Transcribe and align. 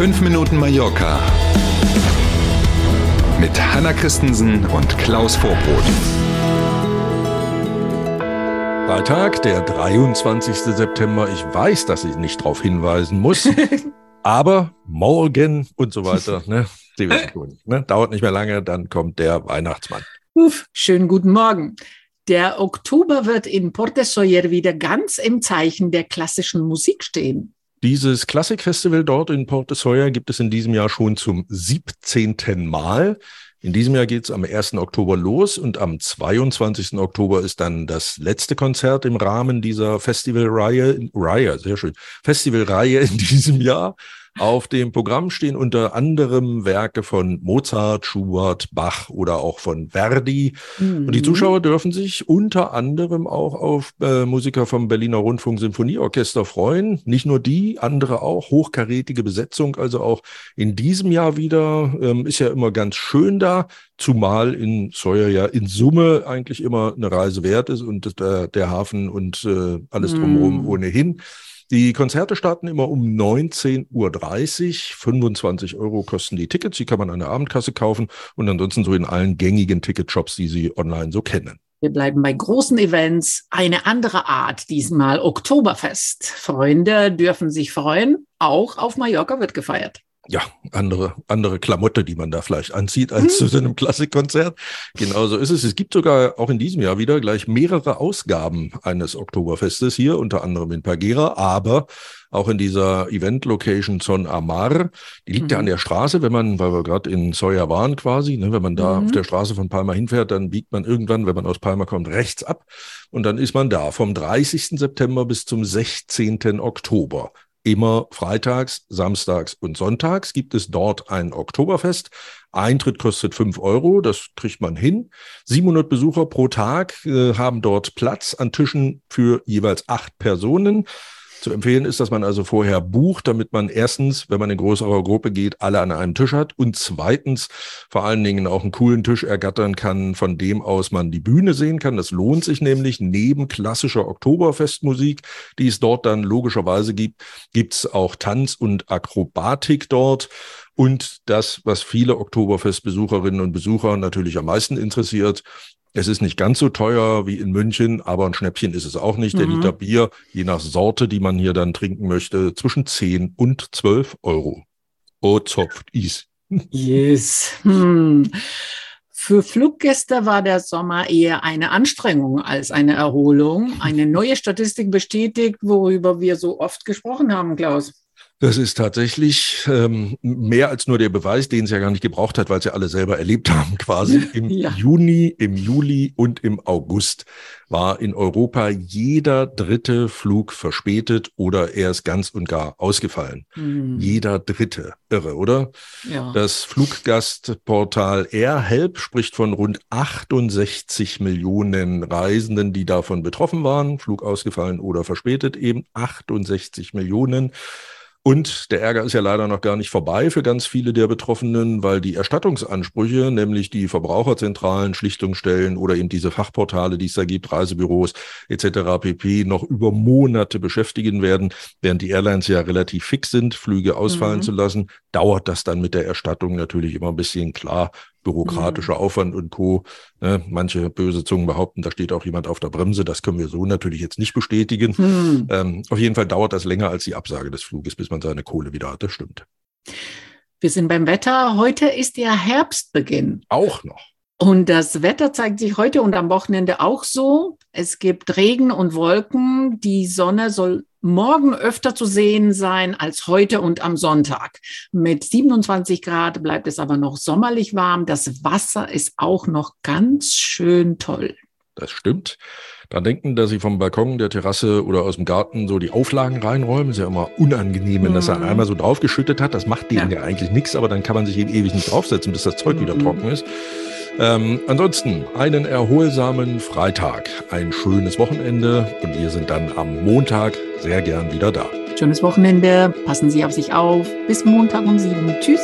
5 0.00 0.22
Minuten 0.22 0.56
Mallorca 0.56 1.20
mit 3.38 3.50
Hanna 3.60 3.92
Christensen 3.92 4.64
und 4.64 4.96
Klaus 4.96 5.36
Vorbrot. 5.36 5.84
Freitag, 8.86 9.42
der 9.42 9.60
23. 9.60 10.56
September. 10.56 11.28
Ich 11.30 11.44
weiß, 11.44 11.84
dass 11.84 12.04
ich 12.04 12.16
nicht 12.16 12.40
darauf 12.40 12.62
hinweisen 12.62 13.20
muss, 13.20 13.46
aber 14.22 14.74
morgen 14.86 15.68
und 15.76 15.92
so 15.92 16.06
weiter, 16.06 16.42
ne, 16.46 16.64
Sie 16.96 17.10
wissen 17.10 17.28
schon, 17.34 17.58
ne, 17.66 17.82
dauert 17.82 18.10
nicht 18.10 18.22
mehr 18.22 18.30
lange, 18.30 18.62
dann 18.62 18.88
kommt 18.88 19.18
der 19.18 19.46
Weihnachtsmann. 19.46 20.02
Uff, 20.32 20.64
schönen 20.72 21.08
guten 21.08 21.30
Morgen. 21.30 21.76
Der 22.26 22.58
Oktober 22.58 23.26
wird 23.26 23.46
in 23.46 23.74
Porte 23.74 24.06
Soyer 24.06 24.50
wieder 24.50 24.72
ganz 24.72 25.18
im 25.18 25.42
Zeichen 25.42 25.90
der 25.90 26.04
klassischen 26.04 26.62
Musik 26.62 27.04
stehen. 27.04 27.54
Dieses 27.82 28.26
Klassikfestival 28.26 29.04
dort 29.04 29.30
in 29.30 29.46
Porte 29.46 29.74
Soyer 29.74 30.10
gibt 30.10 30.28
es 30.28 30.38
in 30.38 30.50
diesem 30.50 30.74
Jahr 30.74 30.90
schon 30.90 31.16
zum 31.16 31.46
17. 31.48 32.66
Mal. 32.66 33.18
In 33.62 33.72
diesem 33.72 33.94
Jahr 33.94 34.04
geht 34.04 34.24
es 34.24 34.30
am 34.30 34.44
1. 34.44 34.74
Oktober 34.74 35.16
los 35.16 35.56
und 35.56 35.78
am 35.78 35.98
22. 35.98 36.98
Oktober 36.98 37.40
ist 37.40 37.58
dann 37.58 37.86
das 37.86 38.18
letzte 38.18 38.54
Konzert 38.54 39.06
im 39.06 39.16
Rahmen 39.16 39.62
dieser 39.62 39.98
Festivalreihe, 39.98 41.08
Reihe, 41.14 41.58
sehr 41.58 41.78
schön, 41.78 41.94
Festivalreihe 42.22 43.00
in 43.00 43.16
diesem 43.16 43.62
Jahr. 43.62 43.96
Auf 44.38 44.68
dem 44.68 44.92
Programm 44.92 45.30
stehen 45.30 45.56
unter 45.56 45.94
anderem 45.94 46.64
Werke 46.64 47.02
von 47.02 47.40
Mozart, 47.42 48.06
Schubert, 48.06 48.68
Bach 48.72 49.10
oder 49.10 49.38
auch 49.38 49.58
von 49.58 49.90
Verdi. 49.90 50.54
Mhm. 50.78 51.06
Und 51.06 51.14
die 51.14 51.18
mhm. 51.18 51.24
Zuschauer 51.24 51.60
dürfen 51.60 51.92
sich 51.92 52.28
unter 52.28 52.72
anderem 52.72 53.26
auch 53.26 53.54
auf 53.54 53.92
äh, 54.00 54.24
Musiker 54.24 54.66
vom 54.66 54.88
Berliner 54.88 55.18
Rundfunk 55.18 55.58
Sinfonieorchester 55.58 56.44
freuen. 56.44 57.00
Nicht 57.04 57.26
nur 57.26 57.40
die, 57.40 57.78
andere 57.80 58.22
auch. 58.22 58.50
Hochkarätige 58.50 59.22
Besetzung, 59.22 59.76
also 59.76 60.00
auch 60.00 60.22
in 60.56 60.76
diesem 60.76 61.10
Jahr 61.10 61.36
wieder. 61.36 61.92
Ähm, 62.00 62.26
ist 62.26 62.38
ja 62.38 62.48
immer 62.48 62.70
ganz 62.70 62.94
schön 62.94 63.40
da, 63.40 63.66
zumal 63.98 64.54
in 64.54 64.90
Sawyer 64.92 65.28
ja 65.28 65.46
in 65.46 65.66
Summe 65.66 66.24
eigentlich 66.26 66.62
immer 66.62 66.94
eine 66.96 67.10
Reise 67.10 67.42
wert 67.42 67.68
ist 67.68 67.82
und 67.82 68.18
der, 68.20 68.46
der 68.46 68.70
Hafen 68.70 69.08
und 69.08 69.44
äh, 69.44 69.80
alles 69.90 70.12
drumherum 70.12 70.62
mhm. 70.62 70.68
ohnehin. 70.68 71.20
Die 71.70 71.92
Konzerte 71.92 72.34
starten 72.34 72.66
immer 72.66 72.88
um 72.88 73.02
19.30 73.02 73.86
Uhr. 73.90 74.10
25 74.94 75.76
Euro 75.76 76.02
kosten 76.02 76.36
die 76.36 76.48
Tickets. 76.48 76.76
Die 76.76 76.86
kann 76.86 76.98
man 76.98 77.10
an 77.10 77.20
der 77.20 77.28
Abendkasse 77.28 77.72
kaufen 77.72 78.08
und 78.36 78.48
ansonsten 78.48 78.84
so 78.84 78.94
in 78.94 79.04
allen 79.04 79.36
gängigen 79.36 79.82
Ticketshops, 79.82 80.36
die 80.36 80.48
Sie 80.48 80.76
online 80.76 81.12
so 81.12 81.22
kennen. 81.22 81.58
Wir 81.80 81.90
bleiben 81.90 82.22
bei 82.22 82.32
großen 82.32 82.76
Events. 82.76 83.46
Eine 83.50 83.86
andere 83.86 84.28
Art, 84.28 84.68
diesmal 84.68 85.18
Oktoberfest. 85.18 86.26
Freunde 86.26 87.10
dürfen 87.10 87.50
sich 87.50 87.72
freuen. 87.72 88.26
Auch 88.38 88.76
auf 88.76 88.96
Mallorca 88.96 89.40
wird 89.40 89.54
gefeiert 89.54 90.02
ja, 90.30 90.42
andere, 90.70 91.16
andere 91.26 91.58
Klamotte, 91.58 92.04
die 92.04 92.14
man 92.14 92.30
da 92.30 92.40
vielleicht 92.40 92.72
anzieht 92.72 93.12
als 93.12 93.38
zu 93.38 93.48
so 93.48 93.58
einem 93.58 93.74
Klassikkonzert. 93.74 94.56
Genauso 94.94 95.36
ist 95.36 95.50
es. 95.50 95.64
Es 95.64 95.74
gibt 95.74 95.92
sogar 95.92 96.38
auch 96.38 96.50
in 96.50 96.60
diesem 96.60 96.80
Jahr 96.82 96.98
wieder 96.98 97.20
gleich 97.20 97.48
mehrere 97.48 97.98
Ausgaben 97.98 98.70
eines 98.82 99.16
Oktoberfestes 99.16 99.96
hier, 99.96 100.18
unter 100.18 100.44
anderem 100.44 100.70
in 100.70 100.82
Pagera, 100.82 101.36
aber 101.36 101.88
auch 102.30 102.48
in 102.48 102.58
dieser 102.58 103.10
Event-Location 103.10 103.98
Son 103.98 104.28
Amar. 104.28 104.90
Die 105.26 105.32
liegt 105.32 105.46
mhm. 105.46 105.50
ja 105.50 105.58
an 105.58 105.66
der 105.66 105.78
Straße, 105.78 106.22
wenn 106.22 106.30
man, 106.30 106.60
weil 106.60 106.72
wir 106.72 106.84
gerade 106.84 107.10
in 107.10 107.32
Sawyer 107.32 107.68
waren 107.68 107.96
quasi, 107.96 108.36
ne, 108.36 108.52
wenn 108.52 108.62
man 108.62 108.76
da 108.76 109.00
mhm. 109.00 109.06
auf 109.06 109.10
der 109.12 109.24
Straße 109.24 109.56
von 109.56 109.68
Palma 109.68 109.94
hinfährt, 109.94 110.30
dann 110.30 110.50
biegt 110.50 110.70
man 110.70 110.84
irgendwann, 110.84 111.26
wenn 111.26 111.34
man 111.34 111.46
aus 111.46 111.58
Palma 111.58 111.86
kommt, 111.86 112.06
rechts 112.06 112.44
ab 112.44 112.64
und 113.10 113.24
dann 113.24 113.36
ist 113.36 113.54
man 113.54 113.68
da 113.68 113.90
vom 113.90 114.14
30. 114.14 114.78
September 114.78 115.24
bis 115.24 115.44
zum 115.44 115.64
16. 115.64 116.60
Oktober. 116.60 117.32
Immer 117.62 118.06
freitags, 118.10 118.86
samstags 118.88 119.54
und 119.54 119.76
sonntags 119.76 120.32
gibt 120.32 120.54
es 120.54 120.68
dort 120.68 121.10
ein 121.10 121.32
Oktoberfest. 121.34 122.10
Eintritt 122.52 122.98
kostet 122.98 123.34
fünf 123.34 123.58
Euro, 123.58 124.00
das 124.00 124.28
kriegt 124.34 124.60
man 124.60 124.76
hin. 124.76 125.10
700 125.44 125.88
Besucher 125.88 126.26
pro 126.26 126.48
Tag 126.48 127.04
äh, 127.04 127.34
haben 127.34 127.60
dort 127.60 127.94
Platz 127.94 128.34
an 128.34 128.50
Tischen 128.50 129.02
für 129.10 129.42
jeweils 129.44 129.88
acht 129.88 130.18
Personen. 130.18 130.86
Zu 131.40 131.52
empfehlen 131.52 131.86
ist, 131.86 132.00
dass 132.00 132.10
man 132.10 132.22
also 132.22 132.44
vorher 132.44 132.82
bucht, 132.82 133.26
damit 133.26 133.52
man 133.52 133.70
erstens, 133.70 134.28
wenn 134.28 134.38
man 134.38 134.50
in 134.50 134.58
größerer 134.58 135.02
Gruppe 135.02 135.32
geht, 135.32 135.62
alle 135.62 135.80
an 135.80 135.90
einem 135.90 136.14
Tisch 136.14 136.32
hat 136.32 136.52
und 136.58 136.76
zweitens 136.76 137.48
vor 137.88 138.04
allen 138.04 138.22
Dingen 138.22 138.46
auch 138.46 138.62
einen 138.62 138.72
coolen 138.72 139.02
Tisch 139.02 139.24
ergattern 139.24 139.74
kann, 139.74 140.14
von 140.14 140.36
dem 140.36 140.60
aus 140.60 140.90
man 140.90 141.10
die 141.10 141.20
Bühne 141.20 141.54
sehen 141.54 141.78
kann. 141.78 141.96
Das 141.96 142.10
lohnt 142.10 142.44
sich 142.44 142.60
nämlich. 142.60 143.00
Neben 143.00 143.48
klassischer 143.48 144.06
Oktoberfestmusik, 144.06 145.22
die 145.58 145.68
es 145.68 145.80
dort 145.80 146.04
dann 146.04 146.24
logischerweise 146.24 146.92
gibt, 146.92 147.22
gibt's 147.54 147.86
auch 147.86 148.16
Tanz 148.16 148.54
und 148.54 148.90
Akrobatik 148.90 149.88
dort. 149.88 150.28
Und 150.74 151.18
das, 151.24 151.62
was 151.64 151.82
viele 151.82 152.18
Oktoberfestbesucherinnen 152.18 153.40
und 153.40 153.52
Besucher 153.52 153.96
natürlich 153.96 154.36
am 154.36 154.44
meisten 154.44 154.76
interessiert, 154.76 155.42
es 155.92 156.08
ist 156.08 156.22
nicht 156.22 156.36
ganz 156.36 156.58
so 156.58 156.68
teuer 156.68 157.26
wie 157.26 157.36
in 157.36 157.50
München, 157.50 158.00
aber 158.00 158.26
ein 158.26 158.34
Schnäppchen 158.34 158.74
ist 158.74 158.84
es 158.84 158.96
auch 158.96 159.16
nicht. 159.16 159.34
Mhm. 159.34 159.38
Der 159.38 159.46
Liter 159.48 159.72
Bier, 159.72 160.10
je 160.32 160.44
nach 160.44 160.60
Sorte, 160.60 161.08
die 161.08 161.20
man 161.20 161.38
hier 161.38 161.52
dann 161.52 161.74
trinken 161.74 162.06
möchte, 162.06 162.54
zwischen 162.54 162.86
10 162.86 163.34
und 163.36 163.74
12 163.74 164.16
Euro. 164.22 164.64
Oh, 165.20 165.38
zopft 165.40 165.88
is. 165.92 166.26
Yes. 166.70 167.52
Hm. 167.62 168.30
Für 169.22 169.42
Fluggäste 169.42 170.24
war 170.24 170.42
der 170.42 170.60
Sommer 170.60 171.10
eher 171.10 171.44
eine 171.44 171.70
Anstrengung 171.70 172.40
als 172.40 172.70
eine 172.70 172.94
Erholung. 172.94 173.74
Eine 173.80 174.06
neue 174.06 174.34
Statistik 174.34 174.90
bestätigt, 174.90 175.58
worüber 175.60 176.20
wir 176.20 176.36
so 176.36 176.58
oft 176.58 176.84
gesprochen 176.84 177.32
haben, 177.32 177.54
Klaus. 177.54 177.92
Das 178.40 178.56
ist 178.56 178.78
tatsächlich 178.78 179.66
ähm, 179.66 180.16
mehr 180.22 180.70
als 180.70 180.86
nur 180.86 180.96
der 180.96 181.10
Beweis, 181.10 181.50
den 181.50 181.64
es 181.64 181.70
ja 181.70 181.78
gar 181.78 181.90
nicht 181.90 182.00
gebraucht 182.00 182.38
hat, 182.38 182.48
weil 182.48 182.58
es 182.58 182.64
ja 182.64 182.72
alle 182.72 182.88
selber 182.88 183.18
erlebt 183.18 183.50
haben. 183.54 183.76
Quasi 183.76 184.16
im 184.32 184.48
ja. 184.48 184.70
Juni, 184.70 185.26
im 185.26 185.56
Juli 185.56 186.14
und 186.16 186.42
im 186.42 186.58
August 186.66 187.26
war 187.68 188.00
in 188.00 188.14
Europa 188.14 188.70
jeder 188.70 189.46
dritte 189.46 190.08
Flug 190.08 190.52
verspätet 190.52 191.30
oder 191.36 191.74
er 191.74 191.90
ist 191.90 192.02
ganz 192.02 192.30
und 192.30 192.48
gar 192.48 192.74
ausgefallen. 192.78 193.44
Mhm. 193.56 193.98
Jeder 194.00 194.38
dritte. 194.38 194.94
Irre, 195.10 195.36
oder? 195.36 195.70
Ja. 196.10 196.32
Das 196.32 196.64
Fluggastportal 196.64 198.26
AirHelp 198.30 198.98
spricht 198.98 199.36
von 199.36 199.52
rund 199.52 199.80
68 199.90 201.20
Millionen 201.20 202.04
Reisenden, 202.04 202.72
die 202.72 202.86
davon 202.86 203.22
betroffen 203.22 203.64
waren. 203.64 203.98
Flug 203.98 204.22
ausgefallen 204.22 204.80
oder 204.80 205.04
verspätet 205.04 205.56
eben 205.56 205.84
68 205.92 206.94
Millionen. 206.94 207.52
Und 208.22 208.70
der 208.70 208.82
Ärger 208.82 209.02
ist 209.02 209.14
ja 209.14 209.22
leider 209.22 209.48
noch 209.48 209.62
gar 209.62 209.76
nicht 209.76 209.88
vorbei 209.88 210.28
für 210.28 210.42
ganz 210.42 210.66
viele 210.66 210.92
der 210.92 211.06
Betroffenen, 211.06 211.82
weil 211.82 212.02
die 212.02 212.16
Erstattungsansprüche, 212.16 213.30
nämlich 213.30 213.70
die 213.70 213.88
Verbraucherzentralen, 213.88 214.92
Schlichtungsstellen 214.92 215.78
oder 215.78 215.94
eben 215.94 216.10
diese 216.10 216.30
Fachportale, 216.30 216.98
die 216.98 217.06
es 217.06 217.14
da 217.14 217.24
gibt, 217.24 217.50
Reisebüros 217.50 218.12
etc. 218.50 218.98
pp. 219.00 219.44
noch 219.44 219.62
über 219.62 219.90
Monate 219.90 220.60
beschäftigen 220.60 221.22
werden, 221.22 221.54
während 221.80 222.02
die 222.02 222.10
Airlines 222.10 222.46
ja 222.48 222.60
relativ 222.60 223.06
fix 223.06 223.30
sind, 223.30 223.54
Flüge 223.54 223.96
ausfallen 223.96 224.38
mhm. 224.40 224.42
zu 224.42 224.52
lassen, 224.52 224.90
dauert 225.12 225.48
das 225.48 225.64
dann 225.64 225.80
mit 225.80 225.94
der 225.94 226.04
Erstattung 226.04 226.56
natürlich 226.56 226.94
immer 226.94 227.08
ein 227.08 227.16
bisschen 227.16 227.54
klar 227.54 227.90
bürokratischer 228.22 228.94
mhm. 228.94 229.00
Aufwand 229.00 229.34
und 229.34 229.50
Co. 229.50 229.84
Ne, 230.20 230.42
manche 230.48 230.90
böse 230.90 231.24
Zungen 231.24 231.46
behaupten, 231.46 231.82
da 231.82 231.90
steht 231.90 232.12
auch 232.12 232.24
jemand 232.24 232.46
auf 232.46 232.60
der 232.60 232.70
Bremse. 232.70 233.04
Das 233.04 233.22
können 233.22 233.38
wir 233.38 233.48
so 233.48 233.66
natürlich 233.66 234.00
jetzt 234.00 234.18
nicht 234.18 234.34
bestätigen. 234.34 234.94
Mhm. 234.96 235.46
Ähm, 235.50 235.82
auf 235.90 235.98
jeden 235.98 236.14
Fall 236.14 236.26
dauert 236.26 236.52
das 236.52 236.64
länger 236.64 236.90
als 236.90 237.04
die 237.04 237.14
Absage 237.14 237.50
des 237.50 237.62
Fluges, 237.62 237.96
bis 237.96 238.10
man 238.10 238.20
seine 238.20 238.42
Kohle 238.42 238.72
wieder 238.72 238.92
hat. 238.92 239.02
Das 239.02 239.12
stimmt. 239.12 239.44
Wir 240.60 240.70
sind 240.70 240.88
beim 240.88 241.06
Wetter. 241.06 241.56
Heute 241.56 241.86
ist 241.86 242.18
ja 242.18 242.34
Herbstbeginn. 242.34 243.44
Auch 243.48 243.82
noch. 243.84 244.00
Und 244.38 244.70
das 244.70 245.02
Wetter 245.02 245.32
zeigt 245.32 245.58
sich 245.58 245.76
heute 245.76 246.00
und 246.00 246.14
am 246.14 246.30
Wochenende 246.30 246.80
auch 246.80 247.04
so. 247.04 247.58
Es 247.72 247.98
gibt 247.98 248.36
Regen 248.36 248.70
und 248.70 248.94
Wolken. 248.94 249.80
Die 249.80 250.06
Sonne 250.06 250.50
soll 250.50 250.84
morgen 251.00 251.54
öfter 251.54 251.94
zu 251.94 252.04
sehen 252.04 252.52
sein 252.52 252.94
als 252.94 253.26
heute 253.26 253.60
und 253.60 253.82
am 253.82 253.96
Sonntag. 253.96 254.60
Mit 254.92 255.24
27 255.24 256.02
Grad 256.02 256.42
bleibt 256.42 256.66
es 256.66 256.78
aber 256.78 256.96
noch 256.96 257.16
sommerlich 257.16 257.74
warm. 257.74 258.06
Das 258.06 258.44
Wasser 258.44 258.90
ist 258.92 259.14
auch 259.16 259.46
noch 259.46 259.74
ganz 259.82 260.34
schön 260.34 260.98
toll. 260.98 261.36
Das 261.74 261.90
stimmt. 261.90 262.36
Dann 262.90 263.04
denken, 263.04 263.36
dass 263.36 263.50
Sie 263.50 263.60
vom 263.60 263.78
Balkon, 263.78 264.18
der 264.18 264.30
Terrasse 264.30 264.84
oder 264.84 265.02
aus 265.02 265.16
dem 265.16 265.24
Garten 265.24 265.68
so 265.68 265.78
die 265.78 265.92
Auflagen 265.92 266.42
reinräumen. 266.42 266.90
Ist 266.90 266.98
ja 266.98 267.06
immer 267.06 267.30
unangenehm, 267.38 268.02
wenn 268.02 268.14
das 268.14 268.26
dann 268.26 268.40
mhm. 268.40 268.48
einmal 268.48 268.66
so 268.66 268.74
draufgeschüttet 268.74 269.40
hat. 269.40 269.54
Das 269.54 269.66
macht 269.66 269.90
denen 269.90 270.10
ja, 270.10 270.18
ja 270.18 270.24
eigentlich 270.24 270.50
nichts, 270.50 270.74
aber 270.74 270.88
dann 270.88 271.02
kann 271.02 271.14
man 271.14 271.24
sich 271.24 271.38
eben 271.38 271.54
ewig 271.54 271.72
nicht 271.72 271.90
draufsetzen, 271.90 272.32
bis 272.32 272.42
das 272.42 272.56
Zeug 272.56 272.76
mhm. 272.76 272.80
wieder 272.80 272.98
trocken 272.98 273.28
ist. 273.28 273.44
Ähm, 274.18 274.60
ansonsten 274.66 275.24
einen 275.38 275.64
erholsamen 275.64 276.58
Freitag, 276.58 277.30
ein 277.50 277.72
schönes 277.72 278.18
Wochenende 278.18 278.92
und 279.02 279.16
wir 279.16 279.30
sind 279.30 279.48
dann 279.50 279.72
am 279.76 280.04
Montag 280.04 280.58
sehr 280.80 281.02
gern 281.02 281.32
wieder 281.32 281.52
da. 281.52 281.66
Schönes 281.98 282.22
Wochenende, 282.22 282.94
passen 283.04 283.30
Sie 283.30 283.44
auf 283.44 283.52
sich 283.52 283.72
auf. 283.72 284.08
Bis 284.26 284.44
Montag 284.44 284.86
um 284.86 284.98
sieben. 284.98 285.34
Tschüss. 285.40 285.60